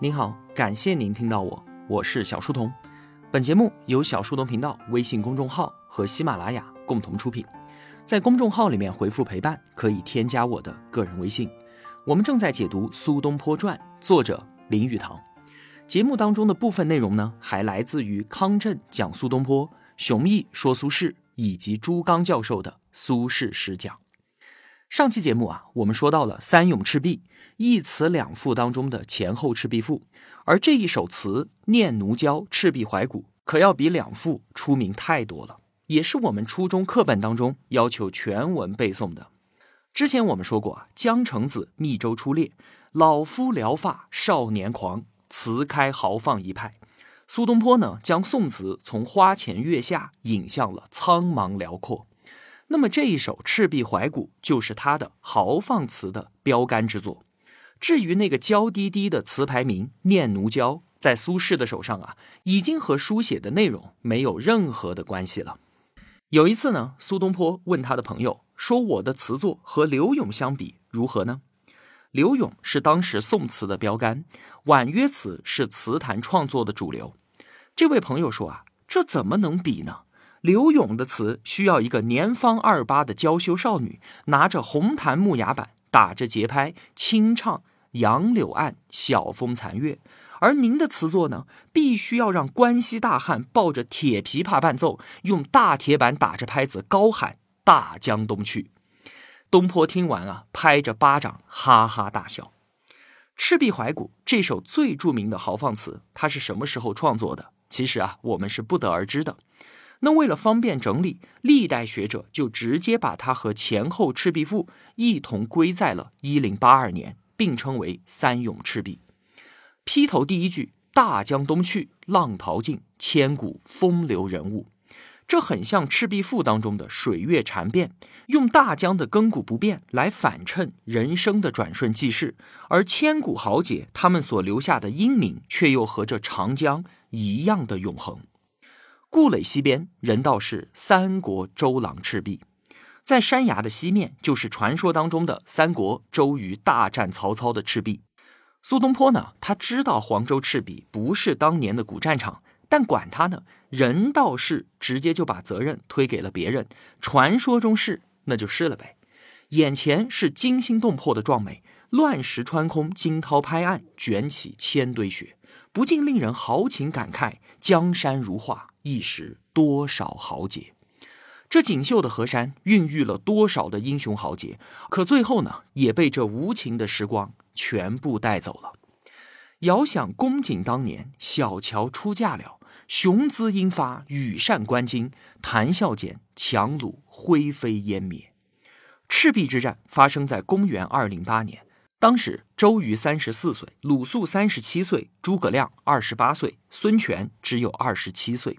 [0.00, 2.72] 您好，感谢您听到我，我是小书童。
[3.32, 7.44] 本节目由小书童频道微信公众号和喜马拉雅共同出品。
[8.04, 11.50] 在公众号里面回复“陪伴”，可以添加我的个人微信。
[12.06, 15.18] 我们正在解读《苏东坡传》，作者林语堂。
[15.84, 23.92] 节目当中的部分内容呢，还来自于康震讲苏东坡、熊毅说苏轼以及朱刚教授的《苏轼诗讲》。
[24.88, 27.22] 上期节目啊，我们说到了《三咏赤壁》
[27.58, 30.02] 一词两赋当中的前后赤壁赋，
[30.46, 39.28] 而这一首词《念奴娇·赤壁怀古》可要比两赋出名太多了，也是我们初中课本当中要求全文背诵的。
[39.92, 42.52] 之前我们说过啊，江城子密州出猎，
[42.92, 46.76] 老夫聊发少年狂，词开豪放一派。
[47.26, 52.07] 苏东坡呢，将宋词从花前月下引向了苍茫辽阔。
[52.68, 57.24] 那么这一首《赤壁怀古》就是他的豪放词的标杆之作。
[57.80, 65.58] 至于那个娇滴滴的词牌名《念奴娇》，在苏轼的手上啊，已经和书写的内容没有任何的关系了。
[66.30, 71.40] 有一次呢，苏东坡问他的朋友说：“我的词作和柳永相比如何呢？”
[72.10, 74.24] 柳永是当时宋词的标杆，
[74.64, 77.14] 婉约词是词坛创作的主流。
[77.76, 80.00] 这位朋友说：“啊，这怎么能比呢？”
[80.40, 89.94] 柳永的词需要一个年方二八的娇羞少女，拿着红檀木牙板，打着节拍清唱“杨柳岸，晓风残月”；
[90.40, 98.70] 而您的词作呢，必须要让关西大汉抱着铁琵琶伴奏，用大铁板打着拍子高喊“大江东去”。
[99.50, 102.52] 东坡听完啊，拍着巴掌哈哈大笑。
[103.34, 107.50] 《赤壁怀古》这首最著名的豪放词，它是什么时候创作的？
[107.70, 109.38] 其实啊，我们是不得而知的。
[110.00, 119.00] 那为了方便整理，历代学者就直接把它和前后《赤壁赋》一同归在了一零八二年，并称为《三咏赤壁》。
[119.84, 124.66] 劈头第一句“大江东去，浪淘尽，千古风流人物”，
[125.26, 127.90] 这很像《赤壁赋》当中的水月禅变，
[128.28, 132.36] 用大江的亘古不变来反衬人生的转瞬即逝，
[132.68, 138.20] 而千古豪杰他们所留下的英名，却又和这长江一样的永恒。
[139.10, 142.42] 故垒西边，人道是三国周郎赤壁，
[143.02, 148.02] 在山崖的西面，就是传说当中的三国周瑜大战曹操的赤壁。
[148.60, 156.68] 苏东坡呢，他知道黄州赤壁不是当年的古战场，但管他呢，人道是直接就把责任推给了别人。
[157.00, 158.96] 传说中是，那就是了呗。
[159.50, 165.38] 眼前是惊心动魄的壮美，乱石穿空，惊涛拍岸，卷起千堆雪，
[165.72, 167.36] 不禁令人豪情感慨。
[167.58, 168.67] 江山如画。
[168.82, 170.74] 一时多少豪杰，
[171.50, 174.58] 这锦绣的河山孕育了多少的英雄豪杰，
[174.90, 178.74] 可最后呢，也被这无情的时光全部带走了。
[179.60, 185.10] 遥想公瑾当年，小乔出嫁了，雄姿英发，羽扇纶巾，
[185.42, 188.32] 谈笑间，樯橹灰飞烟灭。
[189.08, 191.62] 赤壁之战发生在公元二零八年。
[192.00, 198.56] 当时周瑜三十四岁，鲁肃三十七岁，诸葛亮二十八岁，孙权只有二十七岁，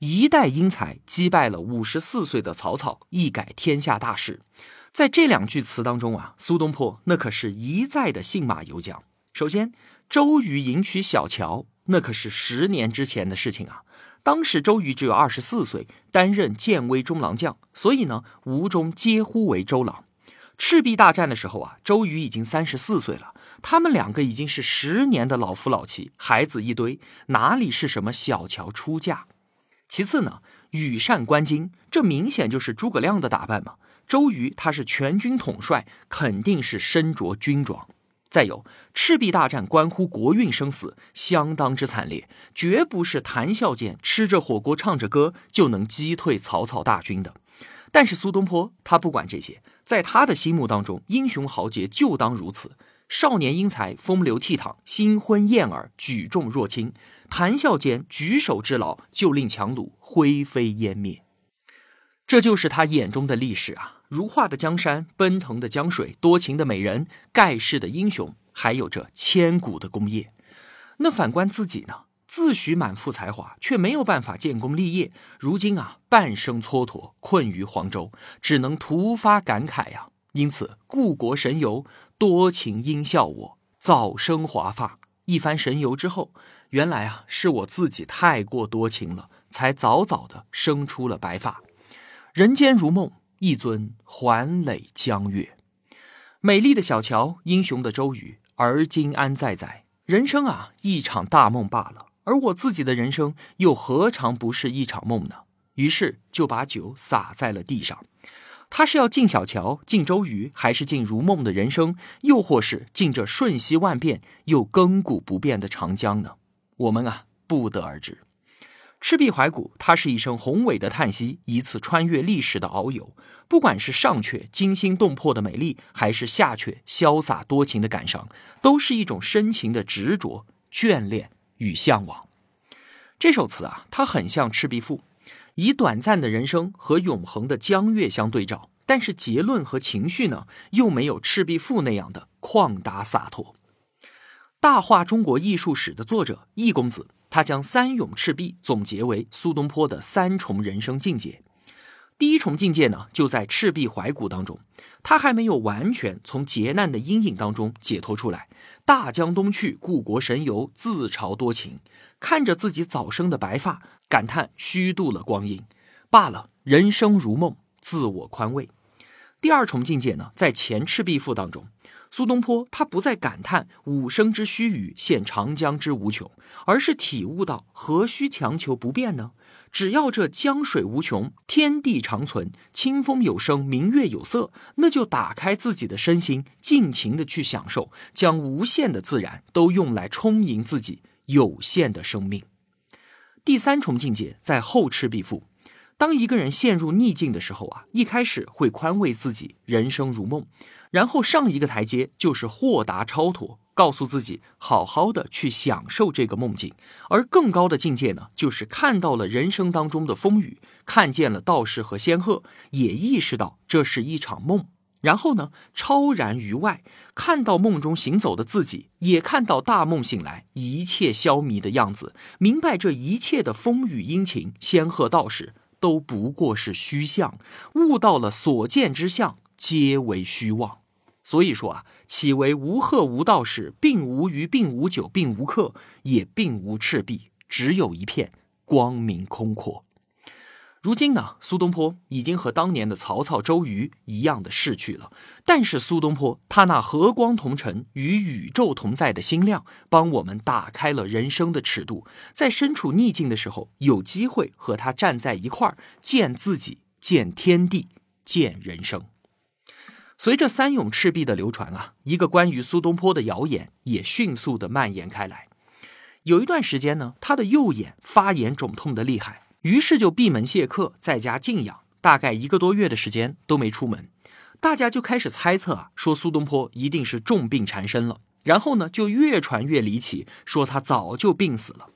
[0.00, 4.40] 一代英才击败了五十四岁的曹操，一改天下大势。
[4.92, 8.98] 在这两句词当中啊，苏东坡那可是一再的信马由缰。
[9.32, 9.72] 首先，
[10.10, 13.82] 周瑜迎娶小乔，那可是十年之前的事情啊。
[14.24, 20.04] 当时周瑜只有二十四岁，担任建威中郎将，所以呢，吴中皆呼为周郎。
[20.64, 29.26] 赤壁大战的时候啊，周瑜已经三十四岁了，他们两个已经是十年的老夫老妻，孩子一堆，哪里是什么小乔出嫁？
[29.88, 30.38] 其次呢，
[30.70, 33.74] 羽扇纶巾，这明显就是诸葛亮的打扮嘛。
[34.06, 37.88] 周瑜他是全军统帅，肯定是身着军装。
[38.30, 38.64] 再有，
[38.94, 47.34] 赤壁大战关乎国运生死，相当之惨烈，绝不是谈笑间吃着火锅唱着歌就能击退曹操大军的。
[47.92, 52.72] 但是苏东坡他不管这些，在他的心目当中，英雄豪杰就当如此。
[53.08, 56.94] 少年英才，风流倜傥，新婚燕尔，举重若轻，
[57.28, 61.22] 谈笑间举手之劳，就令樯橹灰飞烟灭。
[62.26, 64.00] 这就是他眼中的历史啊！
[64.08, 70.32] 如画的江山，奔腾的江水，多情的美人，盖世的英雄，还有这千古的功业。
[70.98, 72.04] 那反观自己呢？
[72.32, 75.12] 自诩满腹才华，却没有办法建功立业。
[75.38, 80.08] 如今啊，半生蹉跎，困于黄州，只能突发感慨呀。
[80.32, 81.84] 因此，故国神游，
[82.16, 84.98] 多情应笑我早生华发。
[85.26, 86.32] 一番神游之后，
[86.70, 91.60] 原来啊，是我自己太过多情了，才早早的生出了白发。
[92.32, 95.54] 人间如梦，一尊还酹江月。
[96.40, 99.84] 美丽的小乔，英雄的周瑜，而今安在在？
[100.06, 102.06] 人生啊，一场大梦罢了。
[102.24, 105.36] 而我自己的人生又何尝不是一场梦呢？
[105.74, 108.04] 于是就把酒洒在了地上。
[108.68, 116.36] 他是要进小桥、进周瑜，还是进如梦的人生，又或是进这瞬息万变又亘古不变的长江呢？
[116.76, 118.18] 我们啊，不得而知。
[119.00, 123.14] 赤壁怀古，它是一声宏伟的叹息，一次穿越历史的遨游。
[123.48, 128.28] 不管是上阙惊心动魄的美丽，还是下阙潇洒多情的感伤，
[128.62, 131.30] 都是一种深情的执着、眷恋
[131.62, 132.28] 与向往。
[133.18, 134.98] 这首词啊，它很像《赤壁赋》，
[135.54, 143.54] 以短暂的人生和永恒的江月相对照，但是结论和情绪呢，又没有《赤壁赋》那样的旷达洒脱。
[144.58, 147.06] 大话中国艺术史的作者易公子。
[147.34, 151.40] 他将三咏赤壁总结为苏东坡的三重人生境界。
[152.18, 154.60] 第一重境界呢，就在赤壁怀古当中，
[155.02, 158.48] 他还没有完全从劫难的阴影当中解脱出来。
[158.84, 161.78] 大江东去，故国神游，自嘲多情，
[162.18, 165.62] 看着自己早生的白发，感叹虚度了光阴。
[166.10, 168.68] 罢了，人生如梦，自我宽慰。
[169.42, 171.66] 第二重境界呢，在前赤壁赋当中。
[172.12, 176.30] 苏东坡他不再感叹五生之须臾，现长江之无穷，
[176.66, 179.32] 而是体悟到何须强求不变呢？
[179.72, 192.44] 只要这江水无穷，天地长存，清风有声，明月有色，那就打开自己的身心，尽情的去享受，将无限的自然都用来充盈自己有限的生命。
[193.44, 195.48] 第三重境界在后赤壁赋。
[195.96, 200.46] 当一个人陷入逆境的时候啊，一开始会宽慰自己人生如梦，
[200.90, 206.74] 然后上一个台阶就是豁达超脱，告诉自己好好的去享受这个梦境。
[207.08, 214.66] 而更高的境界呢，就是看到了人生当中的风雨，看见了道士和仙鹤，也意识到这是一场梦。
[215.02, 216.82] 然后呢，超然于外，
[217.14, 225.54] 看到梦中行走的自己，也看到大梦醒来一切消弭的样子，明白这一切的风雨阴晴，仙鹤道士。
[225.82, 227.36] 都不过是虚相，
[227.74, 230.78] 悟到了所见之相皆为虚妄。
[231.24, 235.74] 所以说啊，岂为无鹤无道士，并无鱼，并无酒，并无客，
[236.04, 238.30] 也并无赤壁，只有一片
[238.64, 239.84] 光明空阔。
[240.82, 245.12] 如今呢，苏东坡已经和当年的曹操、周瑜一样的逝去了。
[245.44, 257.86] 但是苏东坡他那和光同尘、与宇宙同在的心量，帮我们打开了人生的尺度，在身处逆境的时候，有机会和他站在一块儿，见自己，见天地，
[258.24, 259.04] 见人生。
[260.18, 265.46] 随着三咏赤壁的流传啊，一个关于苏东坡的谣言也迅速的蔓延开来。
[266.24, 269.42] 有一段时间呢，他的右眼发炎肿痛的厉害。
[269.62, 274.08] 于是就闭门谢客，在家静养，大概一个多月的时间都没出门。
[274.60, 278.20] 大家就开始猜测啊，说苏东坡一定是重病缠身了。
[278.42, 281.88] 然后呢，就越传越离奇，说他早就病死了。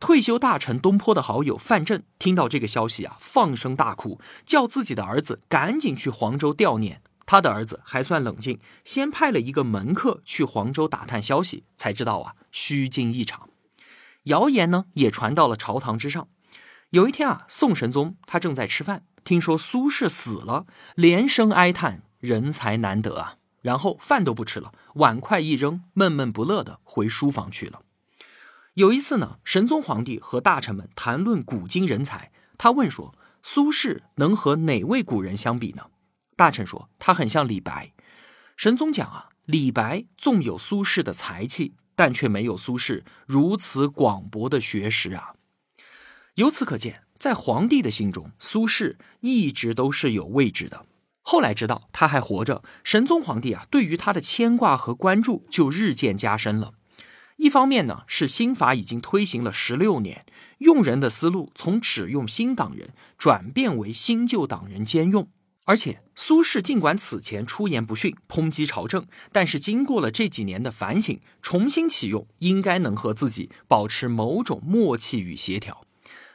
[0.00, 7.02] 退休大臣东坡的好友范镇听到这个消息啊，放声大哭，叫自己的儿子赶紧去黄州吊念。
[7.26, 13.48] 他的儿子还算冷静，先派了一个门客去黄州打探消息，才知道啊，虚惊一场。
[14.24, 16.28] 谣言呢，也传到了朝堂之上。
[16.94, 20.64] 有一天啊，宋神宗他正在吃饭，听说苏轼死了，
[20.94, 27.82] 连声哀叹：“人才难得啊！”然后饭都不吃了，碗筷一扔，闷闷不乐的回书房去了。
[28.74, 35.86] 有一次呢，神宗皇帝和大臣们谈论古今人才，他问说：“苏轼能和哪位古人相比呢？”
[36.36, 37.92] 大臣说：“他很像李白。”
[38.56, 45.34] 神宗讲啊：“李白纵有苏轼的才气，但却没有苏轼如此广博的学识啊。”
[46.34, 50.84] 由此可见，在皇帝的心中，苏轼一直都是有位置的。
[51.22, 56.74] 后来知道他还活着，神宗皇帝啊，对于他的牵挂和关注就日渐加深了。
[57.36, 60.26] 一方面呢，是新法已经推行了十六年，
[60.58, 65.28] 用人的思路从只用新党人转变为新旧党人兼用。
[65.66, 75.83] 而且，苏轼尽管此前出言不逊，抨击朝政，但是经过了这几年的反省，重新启用，应该能和自己保持某种默契与协调。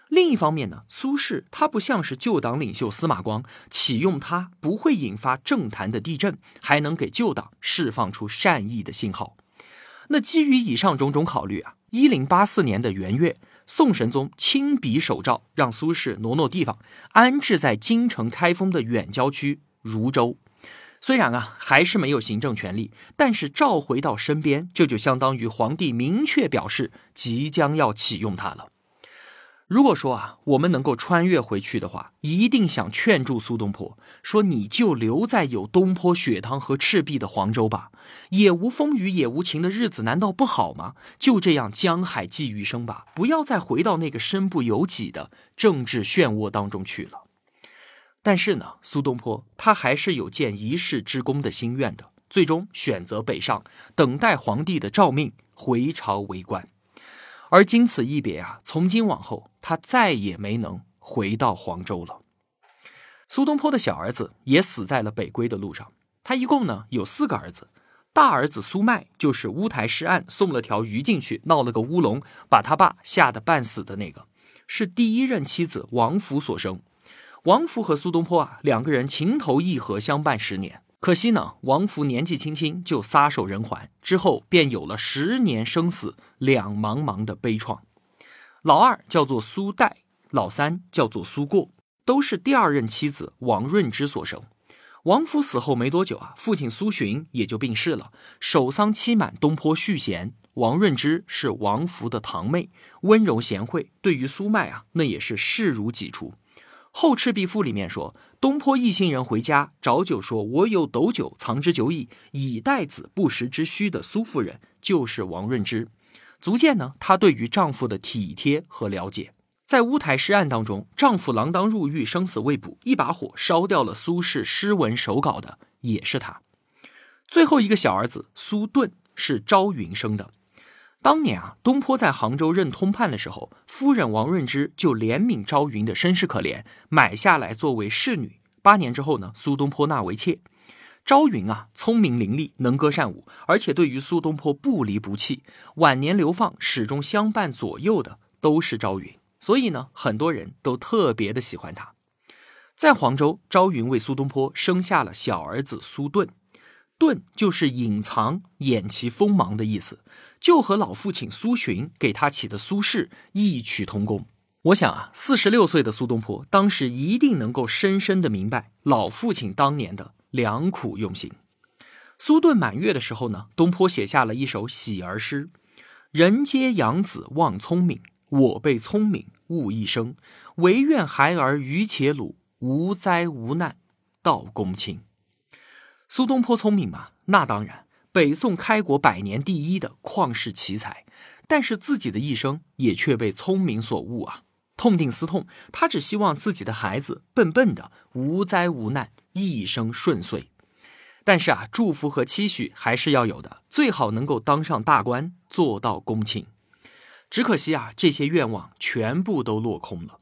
[0.09, 9.37] 另一方面呢，苏轼他不像是旧党领袖司马光，启用他不会引发政坛的地震，还能给旧党释放出善意的信号。
[10.09, 13.37] 那基于以上种种考虑啊，一零八四年的元月，
[13.67, 16.79] 宋神宗亲笔手诏，让苏轼挪挪地方，
[17.11, 20.37] 安置在京城开封的远郊区汝州。
[20.99, 28.69] 虽然啊还是没有行政权力，但是召回到身边，这就相当于皇帝明确表示即将要启用他了。
[29.69, 37.91] 如果说啊，我们能够穿越回去的话，一定想劝住苏东坡，说你就留在有东坡雪堂和赤壁的黄州吧，
[38.29, 40.95] 也无风雨也无晴的日子难道不好吗？
[41.19, 47.25] 就这样江海寄余生吧，不要再回到那个身不由己的政治漩涡当中去了。
[48.23, 56.67] 但是呢，苏东坡他还是有建一世之功的心愿的，最终选择北上，等待皇帝的诏命，回朝为官。
[57.51, 62.21] 而经此一别啊，从今往后，他再也没能回到黄州了。
[63.27, 65.91] 苏东坡的小儿子也死在了北归的路上。
[66.23, 67.69] 他一共呢有四个儿子，
[68.13, 74.25] 大儿子苏迈就是乌台诗案送了条鱼进去，闹了个乌龙，把他爸吓得半死的那个，
[74.67, 76.81] 是第一任妻子王弗所生。
[77.43, 80.81] 王弗和苏东坡啊两个人情投意合，相伴十年。
[80.99, 87.79] 可惜呢，王弗年纪轻轻就撒手人寰，之后便有了十年生死两茫茫的悲怆。
[88.63, 89.97] 老二叫做苏代，
[90.31, 91.69] 老三叫做苏过，
[92.03, 94.41] 都是第二任妻子王润之所生。
[95.03, 98.11] 王弗死后没多久啊，父亲苏洵也就病逝了，
[98.41, 100.33] 守丧期满，东坡续弦。
[100.55, 102.69] 王润之是王弗的堂妹，
[103.03, 106.33] 温柔贤惠，对于苏迈啊，那也是视如己出。
[106.91, 115.87] 《后赤壁赋》里面说，东坡一行人回家找酒，说：“我有斗酒，藏之久矣，以待子不时之需。”的苏夫人就是王润之，
[116.39, 119.33] 足见呢她对于丈夫的体贴和了解。
[119.65, 126.41] 在乌台诗案当中，丈夫锒铛入狱，生死未卜，一把火烧掉了苏轼诗文手稿的，也是她。
[127.27, 130.31] 最后一个小儿子苏顿是朝云生的。
[131.01, 138.41] 当年啊，东坡在杭州任通判的时候，夫人王润之就怜悯朝云的身世可怜，买下来作为侍女。
[138.63, 140.39] 八年之后呢，苏东坡纳为妾。
[141.05, 145.43] 朝云啊，聪明伶俐，能歌善舞，而且对于苏东坡不离不弃。
[145.75, 151.93] 晚年流放，始终相伴左右的都是朝云，所以呢，很多人都特别的喜欢他。
[152.75, 156.29] 在黄州，朝云为苏东坡生下了小儿子苏顿。
[156.99, 159.99] 遁就是隐藏、掩其锋芒的意思，
[160.39, 164.25] 就和老父亲苏洵给他起的苏轼异曲同工。
[164.63, 171.31] 我想啊，四十六岁的苏东坡当时一定能够深深的明白老父亲当年的良苦用心。
[172.17, 175.49] 苏顿满月的时候呢，东坡写下了一首喜儿诗
[176.11, 180.15] ：“人皆养子望聪明，我辈聪明误一生。
[180.57, 183.77] 唯愿孩儿愚且鲁，无灾无难
[184.21, 184.99] 到公卿。”
[186.09, 187.11] 苏东坡聪明吗？
[187.25, 191.05] 那当然，北宋开国百年第一的旷世奇才，
[191.47, 194.43] 但是自己的一生也却被聪明所误啊！
[194.75, 200.49] 痛定思痛，他只希望自己的孩子笨笨的，无灾无难，一生顺遂。
[201.23, 206.45] 但是啊，祝福和期许还是要有的，最好能够当上大官，做到公卿。
[207.29, 210.19] 只可惜啊，这些愿望全部都落空了。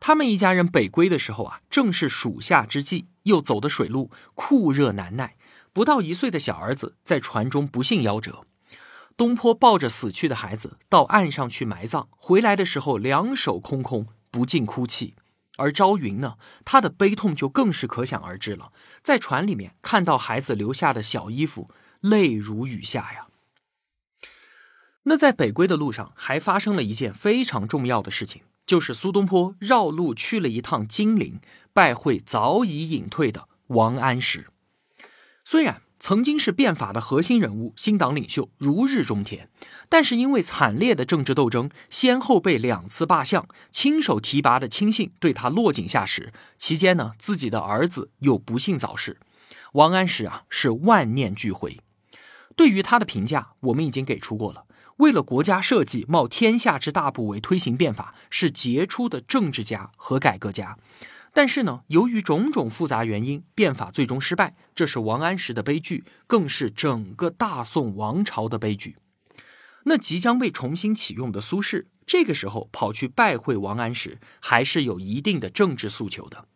[0.00, 3.08] 他们一家人北归的时候啊，正是暑夏之际。
[3.26, 5.36] 又走的水路酷热难耐，
[5.72, 8.46] 不到一岁的小儿子在船中不幸夭折。
[9.16, 15.16] 东坡抱着死去的孩子到岸上去埋葬，回来的时候两手空空，不禁哭泣。
[15.56, 18.72] 而朝云呢，他的悲痛就更是可想而知了。
[19.02, 21.70] 在船里面看到孩子留下的小衣服，
[22.00, 23.26] 泪如雨下呀。
[25.04, 28.42] 那在北归的路上，还发生了一件非常重要的事情。
[28.66, 31.40] 就是苏东坡绕路去了一趟金陵，
[31.72, 34.48] 拜会早已隐退的王安石。
[35.44, 39.48] 虽然曾经是变法的核心人物、新党领袖，如日中天，
[39.88, 46.32] 但是因为惨烈的政治斗争，先后被两次罢相，亲手提拔的亲信对他落井下石。
[46.58, 49.18] 期间呢，自己的儿子又不幸早逝，
[49.72, 51.78] 王安石啊是万念俱灰。
[52.54, 54.64] 对于他的评价，我们已经给出过了。
[54.98, 60.78] 为了国家社稷，冒天下之大不韪推行变法，是杰出的政治家和改革家。
[61.36, 68.96] 但是呢，由于种种复杂原因，变法最终失败，这是王安石的悲剧，更是整个大宋王朝的悲剧。
[69.84, 76.46] 那即将被重新启用的苏轼，这个时候跑去拜会王安石，还是有一定的政治诉求的。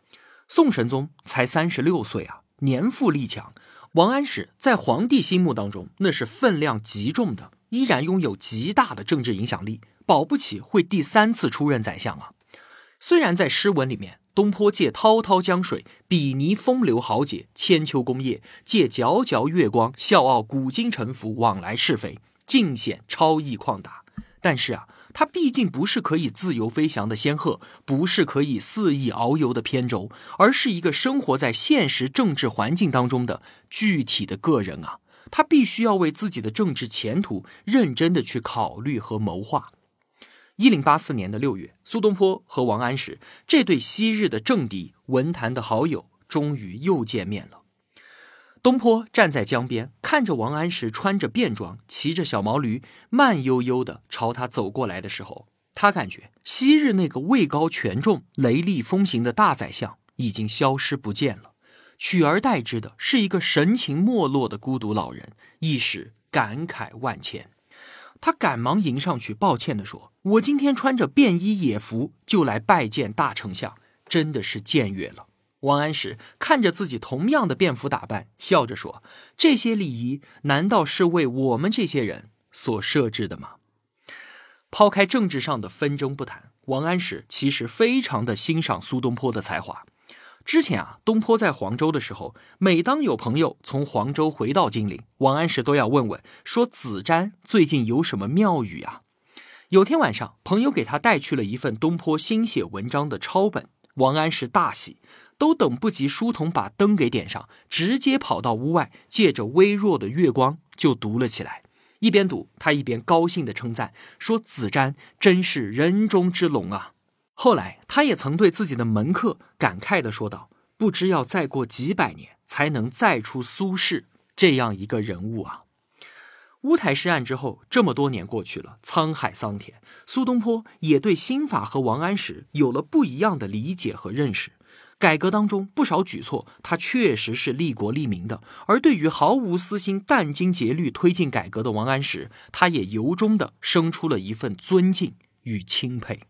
[0.49, 3.53] 宋神宗才三十六岁啊，年富力强，
[3.93, 7.53] 王安石在皇帝心目当中那是分量极重的。
[7.69, 12.33] 依然拥有极大的政治影响力，保不齐会第三次出任宰相啊！
[12.99, 24.03] 虽然在诗文里面，东坡借滔滔江水比拟风流豪杰，千秋功业；借皎皎月光笑傲古今沉浮，往来是非，尽显超逸旷达。
[24.41, 35.01] 但是啊，他毕竟不是可以自由飞翔的仙鹤，不是可以肆意遨游的扁舟，而是一个生活在现实政治环境当中的具体的个人啊！
[35.31, 39.71] 他必须要为自己的政治前途认真的去考虑和谋划。
[40.61, 47.63] 一零八四年的六月，苏东坡和王安石这对昔日的政敌、文坛的好友，终于又见面了。
[48.63, 61.53] 东坡站在江边，看着王安石穿着便装，骑着小毛驴，慢悠悠的朝他走过来的时候，他感觉昔日那个位高权重、雷厉风行的大宰相已经消失不见了，
[61.97, 67.49] 取而代之的是一个神情没落的孤独老人，一时感慨万千。
[68.21, 73.75] 他赶忙迎上去，抱歉地说：“我今天穿着便衣野服就来拜见大丞相，
[74.07, 75.27] 真的是僭越了。”
[75.61, 79.03] 王安石看着自己同样的便服打扮，笑着说
[79.37, 83.57] ：“这些礼仪难道是为我们这些人所设置的吗？”
[84.71, 89.85] 抛开政治上的纷争不谈，王安石其实非常的欣赏苏东坡的才华。
[90.51, 99.03] 之前啊，东坡在黄州的时候，每当有朋友从黄州回到金陵，王安石都要问问，说子瞻最近有什么妙语啊？
[99.69, 104.97] 有天晚上，朋友给他带去了一份东坡新写文章的抄本，王安石大喜，
[105.39, 111.63] 都等不及书童把灯给点上，直接跑到屋外，借着微弱的月光就读了起来。
[112.01, 116.95] 一边读，他一边高兴地称赞说：“子瞻真是人中之龙啊！”
[117.43, 124.05] 后来，他也曾对自己的门客感慨地说道：“不知要再过几百年，才能再出苏轼
[124.37, 125.63] 这样一个人物啊！”
[126.61, 134.53] 乌台诗案之后，这么多年过去了，沧海桑田，苏东坡也对新法和王安石有了不一样的理解和认识。
[134.99, 146.21] 改革当中不少举措，他确实是利国利民的；而对于毫无私心、殚精竭虑推进改革的王安石，他也由衷的生出了一份尊敬与钦佩。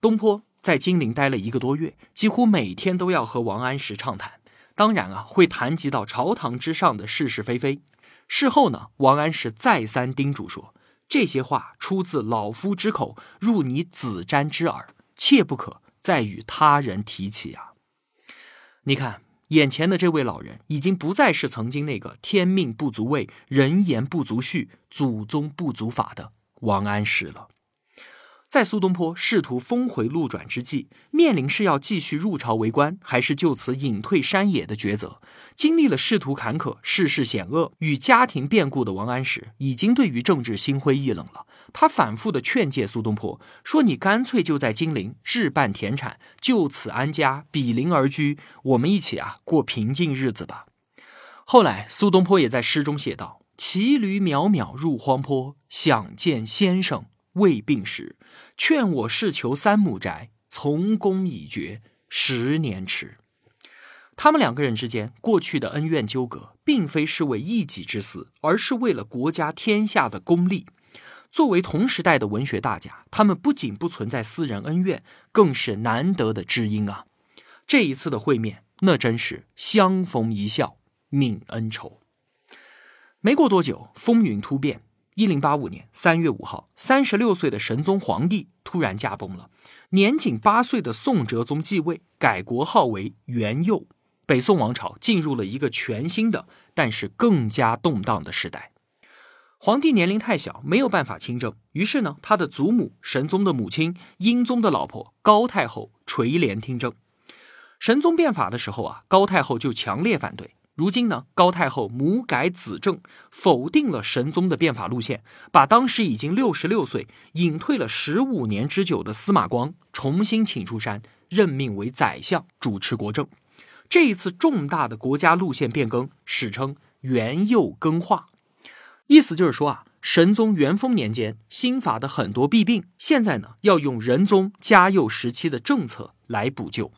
[0.00, 4.40] 东坡在金陵待了一个多月，几乎每天都要和王安石畅谈。
[4.76, 7.80] 当然啊，会谈及到朝堂之上的是是非非。
[8.28, 10.72] 事后呢，王安石再三叮嘱说
[11.08, 17.72] ：“这些话出自老夫之口，入你子瞻之耳，切不可再与他人提起啊！”
[18.84, 27.48] 你看，眼前的这位老人，已经不再是曾经那个“天命不足畏，人言不足恤，祖宗不足法”的王安石了。
[28.48, 35.20] 在苏东坡试图峰回路转之际，面临是要继续入朝为官，还是就此隐退山野的抉择。
[35.54, 41.44] 经历了仕途坎坷、世事险恶与家庭变故的王安石，已经对于政治心灰意冷了。
[41.74, 50.64] 他反复的劝诫苏东坡说：“你干脆就在金陵置办田产，就此安家，比邻而居，我们一起啊过平静日子吧。”
[51.44, 57.04] 后来，苏东坡也在诗中写道：“骑驴渺渺入荒坡，想见先生。”
[57.38, 58.16] 未病时，
[58.56, 63.18] 劝我事求三亩宅，从公已决，十年迟。
[64.14, 70.66] 他们两个人之间过去的恩怨纠葛，并非是为一己之私，而是为了国家天下的公利。
[71.30, 77.04] 作为同时代的文学大家，他们不仅不存在私人恩怨，更是难得的知音啊！
[77.66, 80.78] 这一次的会面，那真是相逢一笑
[81.10, 82.00] 泯恩仇。
[83.20, 84.80] 没过多久，风云突变。
[85.18, 89.50] 一零八五年三月五号，三十六岁的神宗皇帝突然驾崩了，
[89.90, 93.88] 年仅八岁的宋哲宗继位，改国号为元佑。
[94.26, 98.70] 北宋王朝进入了一个全新的，但是更加动荡的时代。
[99.58, 106.92] 皇帝年龄太小，没有办法亲政，于是呢，他的祖母神宗的母亲英宗的老婆高太后垂帘听政。
[107.80, 110.54] 神宗变法的时候啊，高太后就强烈反对。
[110.78, 113.00] 如今呢，高太后母改子正，
[113.32, 123.26] 否定了神宗的变法路线，把当时已经六十六岁、隐退了十五年之久的司马光重新请出山，任命为宰相，主持国政。
[123.88, 128.26] 这一次重大的国家路线变更，史称元佑更化，
[129.08, 136.92] 意思就是说啊，神宗元丰年间新法的很多弊病，现在呢要用仁宗嘉佑时期的政策来补救。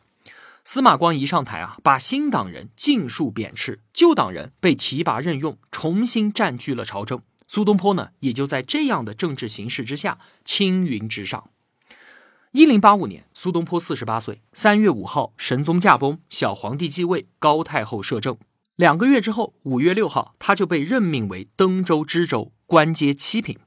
[0.63, 7.21] 司马光一上台啊，把新党人尽数贬斥，旧党人被提拔任用，重新占据了朝政。
[7.47, 11.49] 苏东坡呢，也就在这样的政治形势之下青云直上。
[12.51, 18.37] 一零八五年，苏东坡四十八岁，三月五号，神宗驾崩，小皇帝继位，高太后摄政。
[18.75, 23.57] 两个月之后，五月六号，他就被任命为登州知州，官阶七品。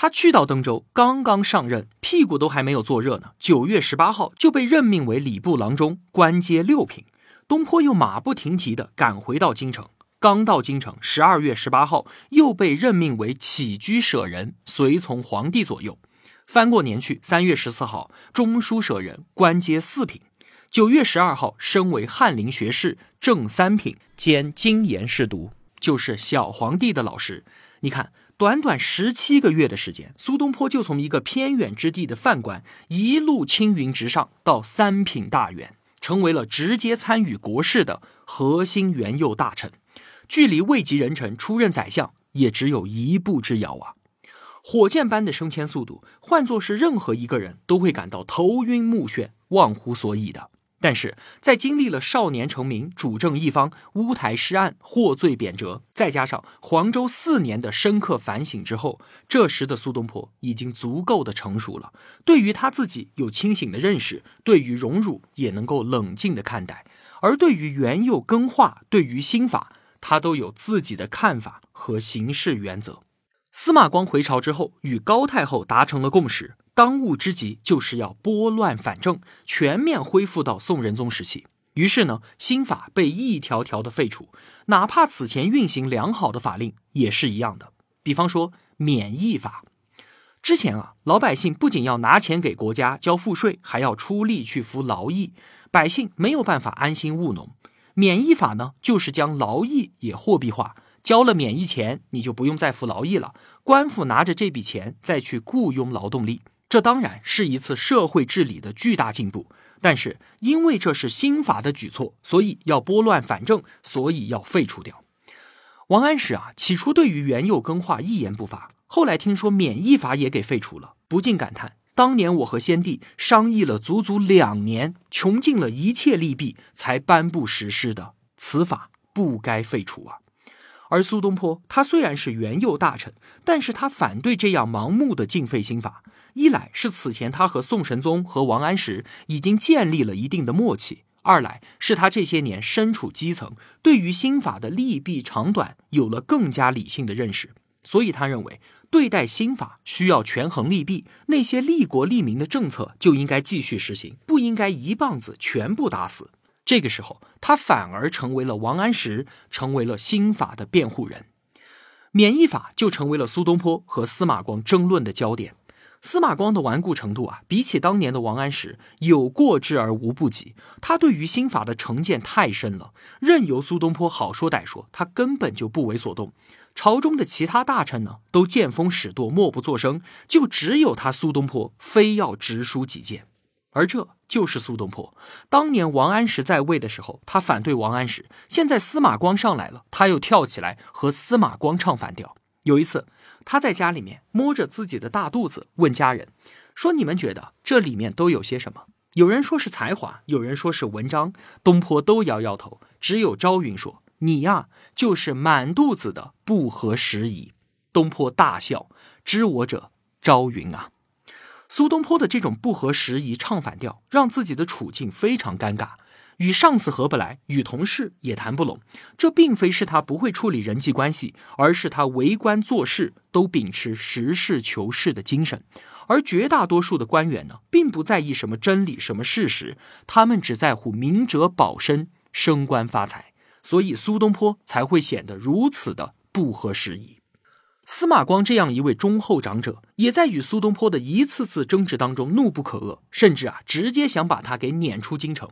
[0.00, 3.32] 他去到登州，刚刚上任，屁股都还没有坐热呢。
[3.40, 7.04] 九月十八号就被任命为礼部郎中，官阶六品。
[7.48, 9.88] 东坡又马不停蹄地赶回到京城，
[10.20, 15.98] 刚到京城，十二月十八号又被任命为起居舍人，随从皇帝左右。
[16.46, 20.20] 翻过年去，三月十四号，中书舍人，官阶四品。
[20.70, 27.44] 九月十二号，升为翰林学士，正三品，兼经研侍读，就是小皇帝的老师。
[27.80, 28.12] 你看。
[28.38, 39.72] 短短十七个月的时间，苏东坡就从一个偏远之地的饭官，一路青云直上到三品大员，成为了直接参与国事的核心元佑大臣，
[40.28, 43.98] 距离位极人臣出任宰相也只有一步之遥啊！
[44.62, 50.50] 火箭般的升迁速度，换作是任何一个人都会感到头晕目眩、忘乎所以的。
[50.80, 61.92] 但是在经历了少年成名、主政一方、乌台诗案、获罪贬谪，再加上黄州四年的深刻反省之后，这时的苏东坡已经足够的成熟了。
[62.24, 66.86] 对于他自己有清醒的认识，对于荣辱也能够冷静的看待，
[67.20, 73.02] 而对于元佑更化、对于新法，他都有自己的看法和行事原则。
[73.50, 76.54] 司马光回朝之后，与高太后达成了共识。
[76.78, 81.44] 当务之急就是要拨乱反正，全面恢复到宋仁宗时期。
[81.74, 84.28] 于是呢，新法被一条条的废除，
[84.66, 87.72] 哪怕此前运行良好的法令也是一样的。
[88.04, 89.64] 比方说免役法，
[90.40, 95.32] 之前啊，老百姓不仅要拿钱给国家交赋税，还要出力去服劳役，
[95.72, 97.56] 百姓没有办法安心务农。
[97.94, 100.76] 免役法呢，就是将劳役也货币化。
[101.02, 103.34] 交了免役钱，你就不用再服劳役了。
[103.64, 109.46] 官府拿着这笔钱再去雇佣劳动力，这当然是一次社会治理的巨大进步。
[109.80, 115.04] 但是因为这是新法的举措，所以要拨乱反正，所以要废除掉。
[115.86, 130.18] 王安石啊，起初对于元佑更化一言不发，后来听说免役法也给废除了，不禁感叹：当年我和先帝商议了足足两年，穷尽了一切利弊，才颁布实施的，此法不该废除啊。
[130.90, 136.02] 而苏东坡，他虽然是元佑大臣，但是他反对这样盲目的禁废新法。
[136.34, 147.50] 一来是此前他和宋神宗和王安石已经建立了一定的默契；二来是他这些年身处基层，对于新法的利弊长短有了更加理性的认识。
[147.82, 156.30] 所以他认为，对待新法需要权衡利弊，那些利国利民的政策就应该继续实行，不应该一棒子全部打死。
[156.68, 161.24] 这个时候，他反而成为了王安石，成为了新法的辩护人，
[162.12, 165.54] 免役法就成为了苏东坡和司马光争论的焦点。
[166.02, 170.54] 司马光的顽固程度啊，比起当年的王安石有过之而无不及。
[170.82, 176.34] 他对于新法的成见太深了，任由苏东坡好说歹说，他根本就不为所动。
[176.74, 183.26] 朝中的其他大臣呢，都见风使舵，默不作声，就只有他苏东坡非要直抒己见。
[183.78, 185.14] 而这就是苏东坡。
[185.48, 192.36] 当年王安石在位的时候，他反对王安石；现在司马光上来了，他又跳起来和司马光唱反调。
[192.64, 193.06] 有一次，
[193.44, 196.26] 他在家里面摸着自己的大肚子，问家人
[196.74, 202.80] 说：“你们觉得这里面都有些什么？”有人说是才华，有人说是文章，东坡都摇摇头。
[203.00, 207.54] 只有朝云说：“你呀，就是满肚子的不合时宜。”
[207.92, 208.88] 东坡大笑
[209.24, 210.90] ：“知我者，朝云啊。”
[211.68, 215.90] 苏东坡的这种不合时宜唱反调，让自己的处境非常尴尬，
[216.38, 218.80] 与上司合不来，与同事也谈不拢。
[219.16, 225.62] 这并非是他不会处理人际关系，而是他为官做事都秉持实事求是的精神。
[226.06, 229.76] 而绝大多数的官员呢，并不在意什么真理、什么事实，
[230.06, 233.34] 他们只在乎明哲保身、升官发财。
[233.62, 237.17] 所以苏东坡才会显得如此的不合时宜。
[237.90, 245.48] 司马光这样一位忠厚长者，也在与苏东坡的一次次争执当中怒不可遏，甚至啊，直接想把他给撵出京城。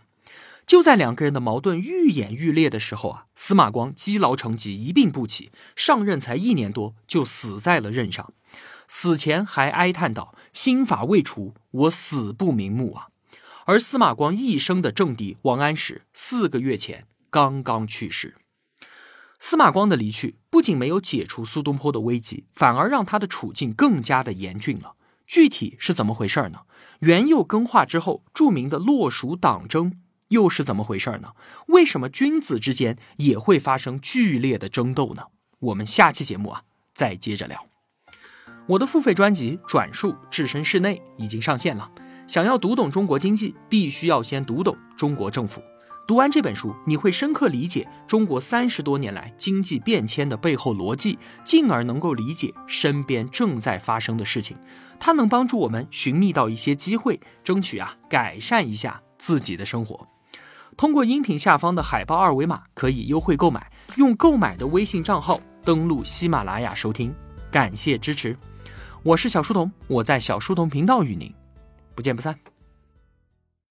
[0.66, 8.30] 就在两个人的矛盾愈演愈烈的时候啊，司马光积劳成疾，一病不起，上任才一年多就死在了任上。
[8.86, 13.06] 死前还哀叹道：“新法未除，我死不瞑目啊！”
[13.64, 18.36] 而司马光一生的政敌王安石，四个月前刚刚去世。
[19.38, 24.94] 司马光的离去不仅没有解除苏东坡的危机，反而让他的处境更加的严峻了。
[25.26, 26.60] 具体是怎么回事呢？
[27.00, 31.32] 元佑更化之后，著名的洛蜀党争又是怎么回事呢？
[31.66, 35.24] 为什么君子之间也会发生剧烈的争斗呢？
[35.58, 36.62] 我们下期节目啊，
[36.94, 37.66] 再接着聊。
[38.68, 41.90] 我的付费专辑《转述置身事内》已经上线了。
[42.26, 45.62] 想要读懂中国经济，必须要先读懂中国政府。
[46.06, 54.56] 读完这本书，你会深刻理解中国三十多年来经济变迁的背后逻辑，进而能够理解身边正在发生的事情。
[55.00, 60.06] 它能帮助我们寻觅到一些机会，争取啊改善一下自己的生活。
[60.76, 67.12] 通过音频下方的海报二维码可以优惠购买，用购买的微信账号登录喜马拉雅收听。
[67.50, 68.36] 感谢支持，
[69.02, 71.34] 我是小书童，我在小书童频道与您
[71.96, 72.38] 不见不散。